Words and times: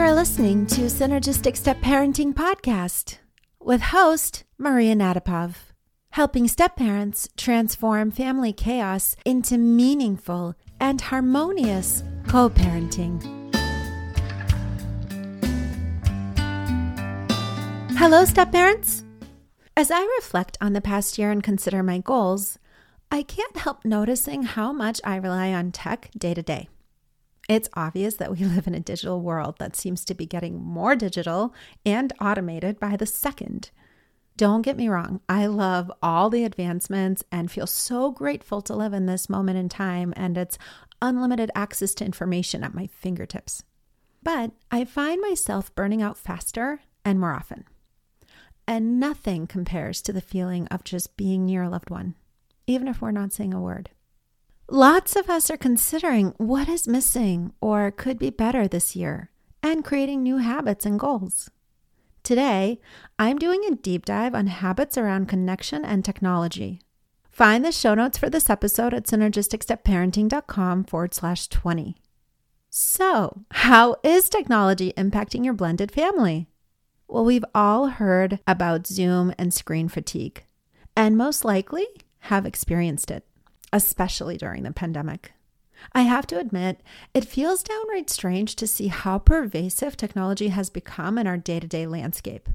You're 0.00 0.14
listening 0.14 0.64
to 0.68 0.86
Synergistic 0.86 1.58
Step 1.58 1.78
Parenting 1.80 2.32
Podcast 2.32 3.18
with 3.60 3.82
host 3.82 4.44
Maria 4.56 4.94
Nadapov, 4.94 5.56
helping 6.12 6.48
step 6.48 6.74
parents 6.74 7.28
transform 7.36 8.10
family 8.10 8.54
chaos 8.54 9.14
into 9.26 9.58
meaningful 9.58 10.54
and 10.80 11.02
harmonious 11.02 12.02
co 12.26 12.48
parenting. 12.48 13.20
Hello, 17.98 18.24
step 18.24 18.52
parents. 18.52 19.04
As 19.76 19.90
I 19.90 20.00
reflect 20.16 20.56
on 20.62 20.72
the 20.72 20.80
past 20.80 21.18
year 21.18 21.30
and 21.30 21.42
consider 21.42 21.82
my 21.82 21.98
goals, 21.98 22.58
I 23.12 23.22
can't 23.22 23.58
help 23.58 23.84
noticing 23.84 24.44
how 24.44 24.72
much 24.72 25.02
I 25.04 25.16
rely 25.16 25.52
on 25.52 25.72
tech 25.72 26.08
day 26.16 26.32
to 26.32 26.42
day. 26.42 26.70
It's 27.50 27.68
obvious 27.74 28.14
that 28.14 28.30
we 28.30 28.44
live 28.44 28.68
in 28.68 28.76
a 28.76 28.80
digital 28.80 29.20
world 29.20 29.56
that 29.58 29.74
seems 29.74 30.04
to 30.04 30.14
be 30.14 30.24
getting 30.24 30.62
more 30.62 30.94
digital 30.94 31.52
and 31.84 32.12
automated 32.20 32.78
by 32.78 32.96
the 32.96 33.06
second. 33.06 33.72
Don't 34.36 34.62
get 34.62 34.76
me 34.76 34.88
wrong, 34.88 35.20
I 35.28 35.46
love 35.46 35.90
all 36.00 36.30
the 36.30 36.44
advancements 36.44 37.24
and 37.32 37.50
feel 37.50 37.66
so 37.66 38.12
grateful 38.12 38.62
to 38.62 38.76
live 38.76 38.92
in 38.92 39.06
this 39.06 39.28
moment 39.28 39.58
in 39.58 39.68
time 39.68 40.14
and 40.16 40.38
its 40.38 40.58
unlimited 41.02 41.50
access 41.56 41.92
to 41.94 42.04
information 42.04 42.62
at 42.62 42.72
my 42.72 42.86
fingertips. 42.86 43.64
But 44.22 44.52
I 44.70 44.84
find 44.84 45.20
myself 45.20 45.74
burning 45.74 46.00
out 46.00 46.16
faster 46.16 46.80
and 47.04 47.18
more 47.18 47.32
often. 47.32 47.64
And 48.68 49.00
nothing 49.00 49.48
compares 49.48 50.00
to 50.02 50.12
the 50.12 50.20
feeling 50.20 50.68
of 50.68 50.84
just 50.84 51.16
being 51.16 51.46
near 51.46 51.64
a 51.64 51.68
loved 51.68 51.90
one, 51.90 52.14
even 52.68 52.86
if 52.86 53.02
we're 53.02 53.10
not 53.10 53.32
saying 53.32 53.52
a 53.52 53.60
word. 53.60 53.90
Lots 54.72 55.16
of 55.16 55.28
us 55.28 55.50
are 55.50 55.56
considering 55.56 56.32
what 56.36 56.68
is 56.68 56.86
missing 56.86 57.52
or 57.60 57.90
could 57.90 58.20
be 58.20 58.30
better 58.30 58.68
this 58.68 58.94
year 58.94 59.28
and 59.64 59.84
creating 59.84 60.22
new 60.22 60.36
habits 60.36 60.86
and 60.86 60.96
goals. 60.96 61.50
Today, 62.22 62.78
I'm 63.18 63.36
doing 63.36 63.64
a 63.64 63.74
deep 63.74 64.04
dive 64.04 64.32
on 64.32 64.46
habits 64.46 64.96
around 64.96 65.26
connection 65.26 65.84
and 65.84 66.04
technology. 66.04 66.80
Find 67.32 67.64
the 67.64 67.72
show 67.72 67.96
notes 67.96 68.16
for 68.16 68.30
this 68.30 68.48
episode 68.48 68.94
at 68.94 69.06
synergisticstepparenting.com 69.06 70.84
forward 70.84 71.14
slash 71.14 71.48
20. 71.48 71.96
So, 72.68 73.42
how 73.50 73.96
is 74.04 74.28
technology 74.28 74.92
impacting 74.96 75.44
your 75.44 75.54
blended 75.54 75.90
family? 75.90 76.46
Well, 77.08 77.24
we've 77.24 77.44
all 77.56 77.88
heard 77.88 78.38
about 78.46 78.86
Zoom 78.86 79.34
and 79.36 79.52
screen 79.52 79.88
fatigue, 79.88 80.44
and 80.96 81.18
most 81.18 81.44
likely 81.44 81.88
have 82.20 82.46
experienced 82.46 83.10
it 83.10 83.26
especially 83.72 84.36
during 84.36 84.62
the 84.62 84.72
pandemic. 84.72 85.32
I 85.92 86.02
have 86.02 86.26
to 86.28 86.38
admit, 86.38 86.82
it 87.14 87.24
feels 87.24 87.62
downright 87.62 88.10
strange 88.10 88.56
to 88.56 88.66
see 88.66 88.88
how 88.88 89.18
pervasive 89.18 89.96
technology 89.96 90.48
has 90.48 90.70
become 90.70 91.18
in 91.18 91.26
our 91.26 91.38
day 91.38 91.60
to 91.60 91.66
day 91.66 91.86
landscape. 91.86 92.48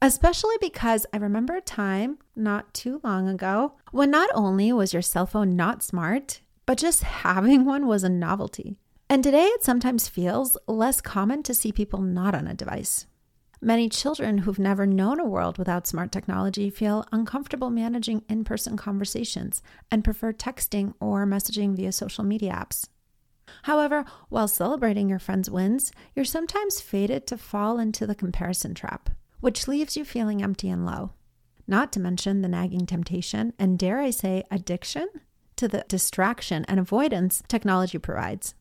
Especially 0.00 0.56
because 0.60 1.06
I 1.12 1.18
remember 1.18 1.56
a 1.56 1.60
time 1.60 2.18
not 2.36 2.74
too 2.74 3.00
long 3.02 3.28
ago 3.28 3.74
when 3.90 4.10
not 4.10 4.30
only 4.34 4.72
was 4.72 4.92
your 4.92 5.02
cell 5.02 5.26
phone 5.26 5.56
not 5.56 5.82
smart, 5.82 6.40
but 6.66 6.78
just 6.78 7.02
having 7.24 7.64
one 7.64 7.86
was 7.86 8.04
a 8.04 8.08
novelty. 8.08 8.76
And 9.08 9.22
today 9.22 9.44
it 9.44 9.62
sometimes 9.62 10.08
feels 10.08 10.56
less 10.66 11.00
common 11.00 11.42
to 11.44 11.54
see 11.54 11.72
people 11.72 12.00
not 12.00 12.34
on 12.34 12.46
a 12.46 12.54
device. 12.54 13.06
Many 13.64 13.88
children 13.88 14.36
who've 14.36 14.58
never 14.58 14.84
known 14.84 15.18
a 15.18 15.24
world 15.24 15.56
without 15.56 15.86
smart 15.86 16.12
technology 16.12 16.68
feel 16.68 17.06
uncomfortable 17.12 17.70
managing 17.70 18.22
in 18.28 18.44
person 18.44 18.76
conversations 18.76 19.62
and 19.90 20.04
prefer 20.04 20.34
texting 20.34 20.92
or 21.00 21.24
messaging 21.24 21.74
via 21.74 21.90
social 21.90 22.24
media 22.24 22.52
apps. 22.52 22.86
However, 23.62 24.04
while 24.28 24.48
celebrating 24.48 25.08
your 25.08 25.18
friends' 25.18 25.48
wins, 25.48 25.92
you're 26.14 26.26
sometimes 26.26 26.82
fated 26.82 27.26
to 27.26 27.38
fall 27.38 27.78
into 27.78 28.06
the 28.06 28.14
comparison 28.14 28.74
trap, 28.74 29.08
which 29.40 29.66
leaves 29.66 29.96
you 29.96 30.04
feeling 30.04 30.42
empty 30.42 30.68
and 30.68 30.84
low. 30.84 31.12
Not 31.66 31.90
to 31.92 32.00
mention 32.00 32.42
the 32.42 32.48
nagging 32.48 32.84
temptation 32.84 33.54
and, 33.58 33.78
dare 33.78 33.98
I 33.98 34.10
say, 34.10 34.44
addiction 34.50 35.08
to 35.56 35.68
the 35.68 35.86
distraction 35.88 36.66
and 36.66 36.78
avoidance 36.78 37.42
technology 37.48 37.96
provides. 37.96 38.54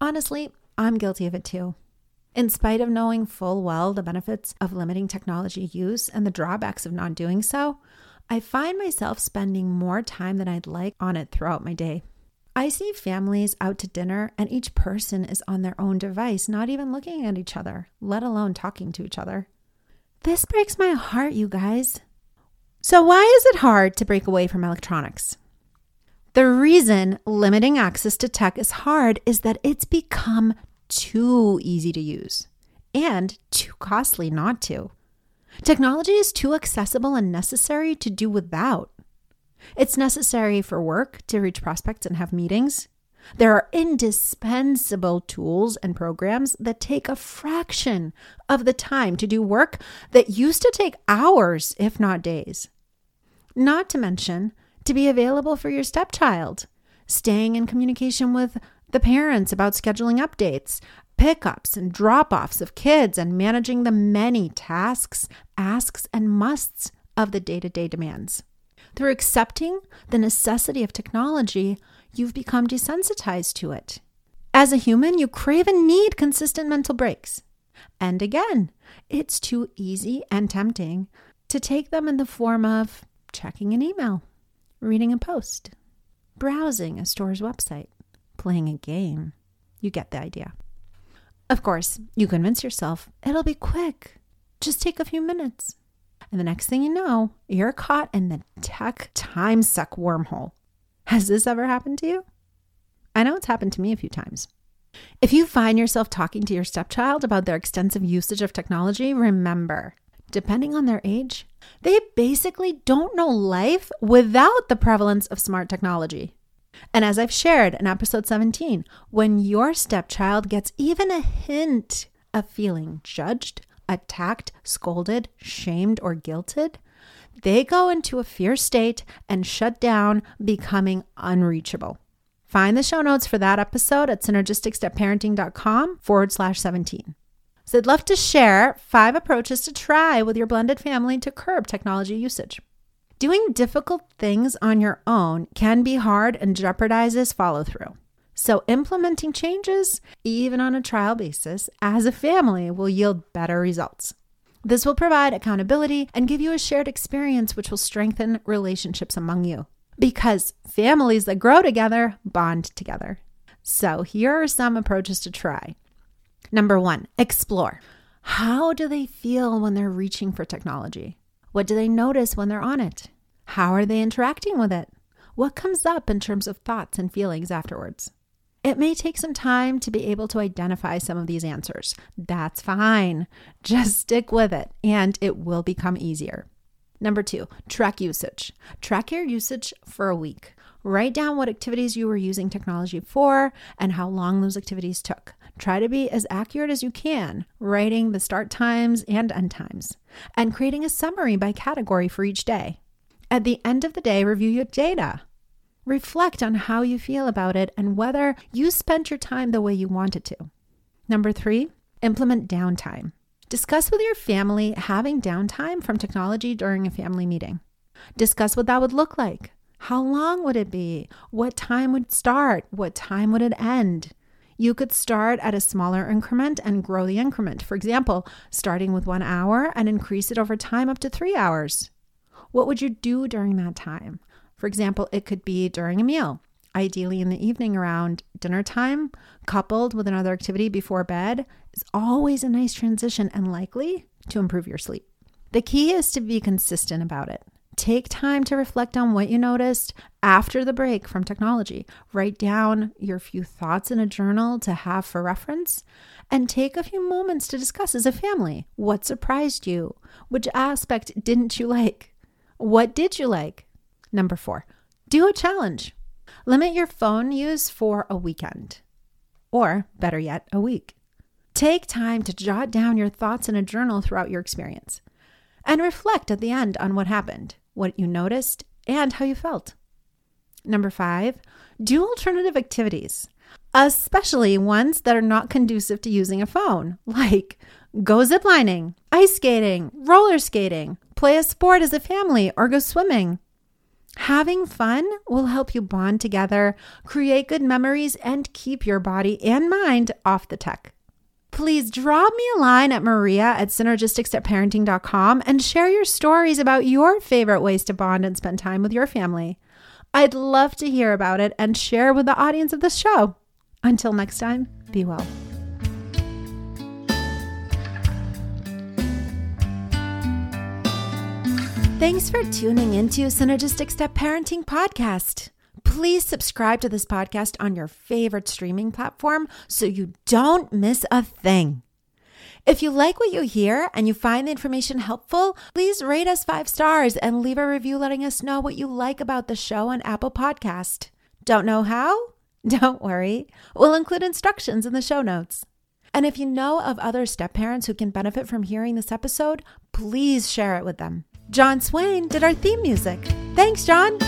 Honestly, 0.00 0.50
I'm 0.76 0.98
guilty 0.98 1.26
of 1.26 1.34
it 1.36 1.44
too. 1.44 1.76
In 2.34 2.48
spite 2.48 2.80
of 2.80 2.88
knowing 2.88 3.26
full 3.26 3.62
well 3.62 3.92
the 3.92 4.02
benefits 4.02 4.54
of 4.60 4.72
limiting 4.72 5.06
technology 5.06 5.66
use 5.72 6.08
and 6.08 6.26
the 6.26 6.30
drawbacks 6.30 6.86
of 6.86 6.92
not 6.92 7.14
doing 7.14 7.42
so, 7.42 7.78
I 8.30 8.40
find 8.40 8.78
myself 8.78 9.18
spending 9.18 9.70
more 9.70 10.00
time 10.00 10.38
than 10.38 10.48
I'd 10.48 10.66
like 10.66 10.94
on 10.98 11.16
it 11.16 11.30
throughout 11.30 11.64
my 11.64 11.74
day. 11.74 12.02
I 12.56 12.70
see 12.70 12.92
families 12.92 13.54
out 13.60 13.78
to 13.78 13.88
dinner 13.88 14.32
and 14.38 14.50
each 14.50 14.74
person 14.74 15.24
is 15.24 15.42
on 15.46 15.62
their 15.62 15.78
own 15.78 15.98
device, 15.98 16.48
not 16.48 16.70
even 16.70 16.92
looking 16.92 17.24
at 17.26 17.36
each 17.36 17.56
other, 17.56 17.88
let 18.00 18.22
alone 18.22 18.54
talking 18.54 18.92
to 18.92 19.04
each 19.04 19.18
other. 19.18 19.48
This 20.22 20.44
breaks 20.44 20.78
my 20.78 20.92
heart, 20.92 21.32
you 21.32 21.48
guys. 21.48 22.00
So, 22.80 23.02
why 23.02 23.22
is 23.38 23.46
it 23.46 23.60
hard 23.60 23.96
to 23.96 24.04
break 24.04 24.26
away 24.26 24.46
from 24.46 24.64
electronics? 24.64 25.36
The 26.34 26.46
reason 26.46 27.18
limiting 27.26 27.76
access 27.76 28.16
to 28.18 28.28
tech 28.28 28.56
is 28.56 28.70
hard 28.70 29.20
is 29.26 29.40
that 29.40 29.58
it's 29.62 29.84
become 29.84 30.54
too 30.96 31.60
easy 31.62 31.92
to 31.92 32.00
use 32.00 32.48
and 32.94 33.38
too 33.50 33.72
costly 33.78 34.30
not 34.30 34.60
to. 34.62 34.90
Technology 35.62 36.12
is 36.12 36.32
too 36.32 36.54
accessible 36.54 37.14
and 37.14 37.30
necessary 37.30 37.94
to 37.96 38.10
do 38.10 38.30
without. 38.30 38.90
It's 39.76 39.96
necessary 39.96 40.62
for 40.62 40.82
work 40.82 41.18
to 41.28 41.40
reach 41.40 41.62
prospects 41.62 42.06
and 42.06 42.16
have 42.16 42.32
meetings. 42.32 42.88
There 43.36 43.52
are 43.52 43.68
indispensable 43.72 45.20
tools 45.20 45.76
and 45.76 45.94
programs 45.94 46.56
that 46.58 46.80
take 46.80 47.08
a 47.08 47.16
fraction 47.16 48.12
of 48.48 48.64
the 48.64 48.72
time 48.72 49.16
to 49.16 49.26
do 49.26 49.40
work 49.40 49.80
that 50.10 50.30
used 50.30 50.62
to 50.62 50.72
take 50.74 50.96
hours, 51.06 51.76
if 51.78 52.00
not 52.00 52.22
days. 52.22 52.68
Not 53.54 53.88
to 53.90 53.98
mention, 53.98 54.52
to 54.84 54.94
be 54.94 55.06
available 55.06 55.56
for 55.56 55.70
your 55.70 55.84
stepchild, 55.84 56.66
staying 57.06 57.54
in 57.54 57.66
communication 57.66 58.32
with 58.32 58.58
the 58.92 59.00
parents 59.00 59.52
about 59.52 59.72
scheduling 59.72 60.18
updates, 60.18 60.80
pickups 61.16 61.76
and 61.76 61.92
drop 61.92 62.32
offs 62.32 62.60
of 62.60 62.74
kids, 62.74 63.18
and 63.18 63.36
managing 63.36 63.82
the 63.82 63.90
many 63.90 64.48
tasks, 64.50 65.28
asks, 65.58 66.06
and 66.12 66.30
musts 66.30 66.92
of 67.16 67.32
the 67.32 67.40
day 67.40 67.60
to 67.60 67.68
day 67.68 67.88
demands. 67.88 68.42
Through 68.94 69.10
accepting 69.10 69.80
the 70.08 70.18
necessity 70.18 70.82
of 70.82 70.92
technology, 70.92 71.78
you've 72.14 72.34
become 72.34 72.66
desensitized 72.66 73.54
to 73.54 73.72
it. 73.72 74.00
As 74.54 74.72
a 74.72 74.76
human, 74.76 75.18
you 75.18 75.28
crave 75.28 75.66
and 75.66 75.86
need 75.86 76.16
consistent 76.16 76.68
mental 76.68 76.94
breaks. 76.94 77.42
And 77.98 78.20
again, 78.20 78.70
it's 79.08 79.40
too 79.40 79.70
easy 79.76 80.22
and 80.30 80.50
tempting 80.50 81.08
to 81.48 81.58
take 81.58 81.90
them 81.90 82.08
in 82.08 82.18
the 82.18 82.26
form 82.26 82.64
of 82.64 83.04
checking 83.32 83.72
an 83.72 83.82
email, 83.82 84.22
reading 84.80 85.12
a 85.12 85.18
post, 85.18 85.70
browsing 86.36 86.98
a 86.98 87.06
store's 87.06 87.40
website, 87.40 87.88
playing 88.42 88.68
a 88.68 88.76
game. 88.76 89.32
You 89.80 89.90
get 89.90 90.10
the 90.10 90.18
idea. 90.18 90.52
Of 91.48 91.62
course, 91.62 92.00
you 92.16 92.26
convince 92.26 92.64
yourself 92.64 93.08
it'll 93.24 93.44
be 93.44 93.54
quick. 93.54 94.16
Just 94.60 94.82
take 94.82 94.98
a 94.98 95.04
few 95.04 95.22
minutes. 95.22 95.76
And 96.30 96.40
the 96.40 96.44
next 96.44 96.66
thing 96.66 96.82
you 96.82 96.92
know, 96.92 97.34
you're 97.46 97.72
caught 97.72 98.10
in 98.12 98.30
the 98.30 98.42
tech 98.60 99.12
time 99.14 99.62
suck 99.62 99.92
wormhole. 99.94 100.50
Has 101.06 101.28
this 101.28 101.46
ever 101.46 101.66
happened 101.66 101.98
to 101.98 102.06
you? 102.08 102.24
I 103.14 103.22
know 103.22 103.36
it's 103.36 103.46
happened 103.46 103.72
to 103.74 103.80
me 103.80 103.92
a 103.92 103.96
few 103.96 104.08
times. 104.08 104.48
If 105.20 105.32
you 105.32 105.46
find 105.46 105.78
yourself 105.78 106.10
talking 106.10 106.42
to 106.42 106.54
your 106.54 106.64
stepchild 106.64 107.22
about 107.22 107.44
their 107.44 107.56
extensive 107.56 108.04
usage 108.04 108.42
of 108.42 108.52
technology, 108.52 109.14
remember, 109.14 109.94
depending 110.32 110.74
on 110.74 110.86
their 110.86 111.00
age, 111.04 111.46
they 111.82 112.00
basically 112.16 112.80
don't 112.84 113.14
know 113.14 113.28
life 113.28 113.92
without 114.00 114.68
the 114.68 114.76
prevalence 114.76 115.28
of 115.28 115.38
smart 115.38 115.68
technology. 115.68 116.34
And 116.92 117.04
as 117.04 117.18
I've 117.18 117.32
shared 117.32 117.74
in 117.74 117.86
episode 117.86 118.26
17, 118.26 118.84
when 119.10 119.38
your 119.38 119.74
stepchild 119.74 120.48
gets 120.48 120.72
even 120.76 121.10
a 121.10 121.20
hint 121.20 122.06
of 122.34 122.48
feeling 122.48 123.00
judged, 123.04 123.66
attacked, 123.88 124.52
scolded, 124.62 125.28
shamed, 125.36 126.00
or 126.02 126.14
guilted, 126.14 126.74
they 127.42 127.64
go 127.64 127.88
into 127.88 128.18
a 128.18 128.24
fear 128.24 128.56
state 128.56 129.04
and 129.28 129.46
shut 129.46 129.80
down, 129.80 130.22
becoming 130.42 131.04
unreachable. 131.16 131.98
Find 132.44 132.76
the 132.76 132.82
show 132.82 133.00
notes 133.00 133.26
for 133.26 133.38
that 133.38 133.58
episode 133.58 134.10
at 134.10 134.22
synergisticstepparenting.com 134.22 135.98
forward 135.98 136.32
slash 136.32 136.60
17. 136.60 137.14
So 137.64 137.78
I'd 137.78 137.86
love 137.86 138.04
to 138.04 138.16
share 138.16 138.76
five 138.78 139.14
approaches 139.14 139.62
to 139.62 139.72
try 139.72 140.20
with 140.20 140.36
your 140.36 140.46
blended 140.46 140.78
family 140.78 141.18
to 141.18 141.30
curb 141.30 141.66
technology 141.66 142.16
usage. 142.16 142.60
Doing 143.22 143.52
difficult 143.52 144.02
things 144.18 144.56
on 144.60 144.80
your 144.80 145.00
own 145.06 145.46
can 145.54 145.84
be 145.84 145.94
hard 145.94 146.34
and 146.40 146.56
jeopardizes 146.56 147.32
follow 147.32 147.62
through. 147.62 147.96
So, 148.34 148.64
implementing 148.66 149.32
changes, 149.32 150.00
even 150.24 150.60
on 150.60 150.74
a 150.74 150.82
trial 150.82 151.14
basis, 151.14 151.70
as 151.80 152.04
a 152.04 152.10
family 152.10 152.68
will 152.68 152.88
yield 152.88 153.32
better 153.32 153.60
results. 153.60 154.14
This 154.64 154.84
will 154.84 154.96
provide 154.96 155.32
accountability 155.32 156.08
and 156.12 156.26
give 156.26 156.40
you 156.40 156.52
a 156.52 156.58
shared 156.58 156.88
experience, 156.88 157.54
which 157.56 157.70
will 157.70 157.78
strengthen 157.78 158.40
relationships 158.44 159.16
among 159.16 159.44
you. 159.44 159.66
Because 160.00 160.54
families 160.66 161.24
that 161.26 161.38
grow 161.38 161.62
together 161.62 162.18
bond 162.24 162.74
together. 162.74 163.20
So, 163.62 164.02
here 164.02 164.32
are 164.42 164.48
some 164.48 164.76
approaches 164.76 165.20
to 165.20 165.30
try. 165.30 165.76
Number 166.50 166.80
one, 166.80 167.06
explore. 167.16 167.82
How 168.22 168.72
do 168.72 168.88
they 168.88 169.06
feel 169.06 169.60
when 169.60 169.74
they're 169.74 169.88
reaching 169.88 170.32
for 170.32 170.44
technology? 170.44 171.18
What 171.52 171.66
do 171.66 171.74
they 171.74 171.88
notice 171.88 172.36
when 172.36 172.48
they're 172.48 172.62
on 172.62 172.80
it? 172.80 173.10
How 173.44 173.72
are 173.74 173.84
they 173.84 174.00
interacting 174.00 174.58
with 174.58 174.72
it? 174.72 174.88
What 175.34 175.54
comes 175.54 175.84
up 175.84 176.08
in 176.08 176.18
terms 176.18 176.46
of 176.46 176.56
thoughts 176.58 176.98
and 176.98 177.12
feelings 177.12 177.50
afterwards? 177.50 178.10
It 178.64 178.78
may 178.78 178.94
take 178.94 179.18
some 179.18 179.34
time 179.34 179.78
to 179.80 179.90
be 179.90 180.06
able 180.06 180.28
to 180.28 180.38
identify 180.38 180.98
some 180.98 181.18
of 181.18 181.26
these 181.26 181.44
answers. 181.44 181.94
That's 182.16 182.62
fine. 182.62 183.26
Just 183.62 183.98
stick 183.98 184.32
with 184.32 184.52
it 184.52 184.70
and 184.82 185.18
it 185.20 185.36
will 185.36 185.62
become 185.62 185.96
easier. 185.98 186.46
Number 187.00 187.22
two, 187.22 187.48
track 187.68 188.00
usage. 188.00 188.52
Track 188.80 189.10
your 189.10 189.24
usage 189.24 189.74
for 189.84 190.08
a 190.08 190.16
week. 190.16 190.54
Write 190.84 191.12
down 191.12 191.36
what 191.36 191.48
activities 191.48 191.96
you 191.96 192.06
were 192.06 192.16
using 192.16 192.48
technology 192.48 193.00
for 193.00 193.52
and 193.78 193.92
how 193.92 194.08
long 194.08 194.40
those 194.40 194.56
activities 194.56 195.02
took. 195.02 195.34
Try 195.58 195.80
to 195.80 195.88
be 195.88 196.10
as 196.10 196.26
accurate 196.30 196.70
as 196.70 196.82
you 196.82 196.90
can, 196.90 197.44
writing 197.58 198.12
the 198.12 198.20
start 198.20 198.50
times 198.50 199.04
and 199.04 199.30
end 199.30 199.50
times, 199.50 199.96
and 200.36 200.54
creating 200.54 200.84
a 200.84 200.88
summary 200.88 201.36
by 201.36 201.52
category 201.52 202.08
for 202.08 202.24
each 202.24 202.44
day. 202.44 202.80
At 203.30 203.44
the 203.44 203.60
end 203.64 203.84
of 203.84 203.92
the 203.92 204.00
day, 204.00 204.24
review 204.24 204.50
your 204.50 204.64
data. 204.64 205.22
Reflect 205.84 206.42
on 206.42 206.54
how 206.54 206.82
you 206.82 206.98
feel 206.98 207.26
about 207.26 207.56
it 207.56 207.72
and 207.76 207.96
whether 207.96 208.36
you 208.52 208.70
spent 208.70 209.10
your 209.10 209.18
time 209.18 209.50
the 209.50 209.60
way 209.60 209.74
you 209.74 209.88
wanted 209.88 210.24
to. 210.26 210.36
Number 211.08 211.32
three, 211.32 211.70
implement 212.02 212.48
downtime. 212.48 213.12
Discuss 213.48 213.90
with 213.90 214.00
your 214.00 214.14
family 214.14 214.72
having 214.76 215.20
downtime 215.20 215.82
from 215.82 215.98
technology 215.98 216.54
during 216.54 216.86
a 216.86 216.90
family 216.90 217.26
meeting. 217.26 217.60
Discuss 218.16 218.56
what 218.56 218.66
that 218.66 218.80
would 218.80 218.92
look 218.92 219.18
like. 219.18 219.52
How 219.78 220.00
long 220.00 220.44
would 220.44 220.56
it 220.56 220.70
be? 220.70 221.08
What 221.30 221.56
time 221.56 221.92
would 221.92 222.12
start? 222.12 222.64
What 222.70 222.94
time 222.94 223.32
would 223.32 223.42
it 223.42 223.52
end? 223.60 224.12
You 224.62 224.74
could 224.74 224.92
start 224.92 225.40
at 225.40 225.56
a 225.56 225.60
smaller 225.60 226.08
increment 226.08 226.60
and 226.64 226.84
grow 226.84 227.04
the 227.04 227.18
increment. 227.18 227.64
For 227.64 227.74
example, 227.74 228.28
starting 228.48 228.92
with 228.92 229.08
one 229.08 229.20
hour 229.20 229.72
and 229.74 229.88
increase 229.88 230.30
it 230.30 230.38
over 230.38 230.54
time 230.54 230.88
up 230.88 231.00
to 231.00 231.10
three 231.10 231.34
hours. 231.34 231.90
What 232.52 232.68
would 232.68 232.80
you 232.80 232.88
do 232.88 233.26
during 233.26 233.56
that 233.56 233.74
time? 233.74 234.20
For 234.56 234.68
example, 234.68 235.08
it 235.10 235.24
could 235.24 235.44
be 235.44 235.68
during 235.68 236.00
a 236.00 236.04
meal, 236.04 236.42
ideally 236.76 237.20
in 237.20 237.28
the 237.28 237.44
evening 237.44 237.76
around 237.76 238.22
dinner 238.38 238.62
time, 238.62 239.10
coupled 239.46 239.94
with 239.94 240.06
another 240.06 240.32
activity 240.32 240.68
before 240.68 241.02
bed, 241.02 241.44
is 241.74 241.82
always 241.92 242.44
a 242.44 242.48
nice 242.48 242.72
transition 242.72 243.32
and 243.34 243.50
likely 243.50 244.06
to 244.28 244.38
improve 244.38 244.68
your 244.68 244.78
sleep. 244.78 245.08
The 245.50 245.62
key 245.62 245.90
is 245.90 246.12
to 246.12 246.20
be 246.20 246.40
consistent 246.40 247.02
about 247.02 247.28
it. 247.30 247.42
Take 247.76 248.08
time 248.08 248.44
to 248.44 248.56
reflect 248.56 248.96
on 248.96 249.14
what 249.14 249.30
you 249.30 249.38
noticed 249.38 249.94
after 250.22 250.64
the 250.64 250.74
break 250.74 251.08
from 251.08 251.24
technology. 251.24 251.86
Write 252.12 252.36
down 252.38 252.92
your 252.98 253.18
few 253.18 253.42
thoughts 253.42 253.90
in 253.90 253.98
a 253.98 254.06
journal 254.06 254.58
to 254.60 254.74
have 254.74 255.06
for 255.06 255.22
reference 255.22 255.82
and 256.30 256.48
take 256.48 256.76
a 256.76 256.82
few 256.82 257.08
moments 257.08 257.48
to 257.48 257.58
discuss 257.58 257.94
as 257.94 258.04
a 258.04 258.12
family 258.12 258.66
what 258.76 259.06
surprised 259.06 259.66
you, 259.66 259.96
which 260.28 260.48
aspect 260.54 261.12
didn't 261.24 261.58
you 261.58 261.66
like, 261.66 262.14
what 262.58 262.94
did 262.94 263.18
you 263.18 263.26
like. 263.26 263.66
Number 264.12 264.36
four, 264.36 264.66
do 265.08 265.26
a 265.26 265.32
challenge. 265.32 265.96
Limit 266.44 266.74
your 266.74 266.86
phone 266.86 267.32
use 267.32 267.70
for 267.70 268.06
a 268.10 268.16
weekend, 268.16 268.80
or 269.50 269.86
better 269.98 270.18
yet, 270.18 270.46
a 270.52 270.60
week. 270.60 270.94
Take 271.54 271.86
time 271.86 272.22
to 272.22 272.34
jot 272.34 272.70
down 272.70 272.96
your 272.96 273.08
thoughts 273.08 273.48
in 273.48 273.56
a 273.56 273.62
journal 273.62 274.00
throughout 274.02 274.30
your 274.30 274.40
experience 274.40 275.00
and 275.64 275.80
reflect 275.80 276.30
at 276.30 276.40
the 276.40 276.50
end 276.50 276.76
on 276.78 276.94
what 276.94 277.06
happened 277.06 277.56
what 277.74 277.98
you 277.98 278.06
noticed, 278.06 278.64
and 278.86 279.14
how 279.14 279.24
you 279.24 279.34
felt. 279.34 279.74
Number 280.64 280.90
five, 280.90 281.36
do 281.82 282.06
alternative 282.06 282.56
activities, 282.56 283.28
especially 283.74 284.56
ones 284.58 285.00
that 285.02 285.16
are 285.16 285.22
not 285.22 285.50
conducive 285.50 286.00
to 286.02 286.10
using 286.10 286.40
a 286.40 286.46
phone, 286.46 286.98
like 287.06 287.58
go 288.02 288.18
ziplining, 288.18 288.94
ice 289.10 289.36
skating, 289.36 289.90
roller 289.94 290.38
skating, 290.38 290.98
play 291.16 291.36
a 291.36 291.42
sport 291.42 291.82
as 291.82 291.92
a 291.92 292.00
family, 292.00 292.52
or 292.56 292.68
go 292.68 292.78
swimming. 292.78 293.38
Having 294.16 294.66
fun 294.66 295.08
will 295.28 295.46
help 295.46 295.74
you 295.74 295.80
bond 295.80 296.20
together, 296.20 296.76
create 297.04 297.48
good 297.48 297.62
memories, 297.62 298.14
and 298.16 298.52
keep 298.52 298.86
your 298.86 299.00
body 299.00 299.42
and 299.42 299.70
mind 299.70 300.12
off 300.24 300.48
the 300.48 300.56
tech 300.56 300.92
please 301.52 301.90
drop 301.90 302.32
me 302.36 302.44
a 302.56 302.60
line 302.60 302.90
at 302.90 303.02
maria 303.02 303.44
at 303.44 303.68
synergisticstepparenting.com 303.68 305.42
and 305.46 305.62
share 305.62 305.88
your 305.88 306.04
stories 306.04 306.58
about 306.58 306.86
your 306.86 307.20
favorite 307.20 307.60
ways 307.60 307.84
to 307.84 307.94
bond 307.94 308.24
and 308.24 308.36
spend 308.36 308.58
time 308.58 308.82
with 308.82 308.92
your 308.92 309.06
family. 309.06 309.58
I'd 310.12 310.34
love 310.34 310.74
to 310.76 310.90
hear 310.90 311.12
about 311.12 311.40
it 311.40 311.54
and 311.58 311.76
share 311.76 312.12
with 312.12 312.26
the 312.26 312.36
audience 312.36 312.72
of 312.72 312.80
this 312.80 312.96
show. 312.96 313.36
Until 313.84 314.12
next 314.12 314.38
time, 314.38 314.68
be 314.90 315.04
well. 315.04 315.26
Thanks 322.02 322.28
for 322.28 322.42
tuning 322.50 322.94
into 322.94 323.22
Synergistic 323.26 323.88
Step 323.88 324.12
Parenting 324.12 324.64
Podcast. 324.64 325.51
Please 325.92 326.24
subscribe 326.24 326.80
to 326.80 326.88
this 326.88 327.04
podcast 327.04 327.54
on 327.60 327.76
your 327.76 327.86
favorite 327.86 328.48
streaming 328.48 328.92
platform 328.92 329.46
so 329.68 329.84
you 329.84 330.14
don't 330.24 330.72
miss 330.72 331.04
a 331.10 331.22
thing. 331.22 331.82
If 332.64 332.82
you 332.82 332.90
like 332.90 333.20
what 333.20 333.30
you 333.30 333.42
hear 333.42 333.90
and 333.92 334.08
you 334.08 334.14
find 334.14 334.48
the 334.48 334.52
information 334.52 335.00
helpful, 335.00 335.54
please 335.74 336.02
rate 336.02 336.26
us 336.26 336.44
five 336.44 336.66
stars 336.66 337.18
and 337.18 337.42
leave 337.42 337.58
a 337.58 337.68
review 337.68 337.98
letting 337.98 338.24
us 338.24 338.42
know 338.42 338.58
what 338.58 338.76
you 338.76 338.86
like 338.86 339.20
about 339.20 339.48
the 339.48 339.54
show 339.54 339.88
on 339.88 340.00
Apple 340.00 340.30
Podcast. 340.30 341.10
Don't 341.44 341.66
know 341.66 341.82
how? 341.82 342.18
Don't 342.66 343.02
worry. 343.02 343.46
We'll 343.76 343.92
include 343.92 344.22
instructions 344.22 344.86
in 344.86 344.94
the 344.94 345.02
show 345.02 345.20
notes. 345.20 345.66
And 346.14 346.24
if 346.24 346.38
you 346.38 346.46
know 346.46 346.80
of 346.80 346.98
other 347.00 347.26
step 347.26 347.52
parents 347.52 347.86
who 347.86 347.92
can 347.92 348.08
benefit 348.08 348.48
from 348.48 348.62
hearing 348.62 348.94
this 348.94 349.12
episode, 349.12 349.62
please 349.92 350.50
share 350.50 350.78
it 350.78 350.86
with 350.86 350.96
them. 350.96 351.26
John 351.50 351.82
Swain 351.82 352.28
did 352.28 352.42
our 352.42 352.54
theme 352.54 352.80
music. 352.80 353.22
Thanks, 353.54 353.84
John. 353.84 354.18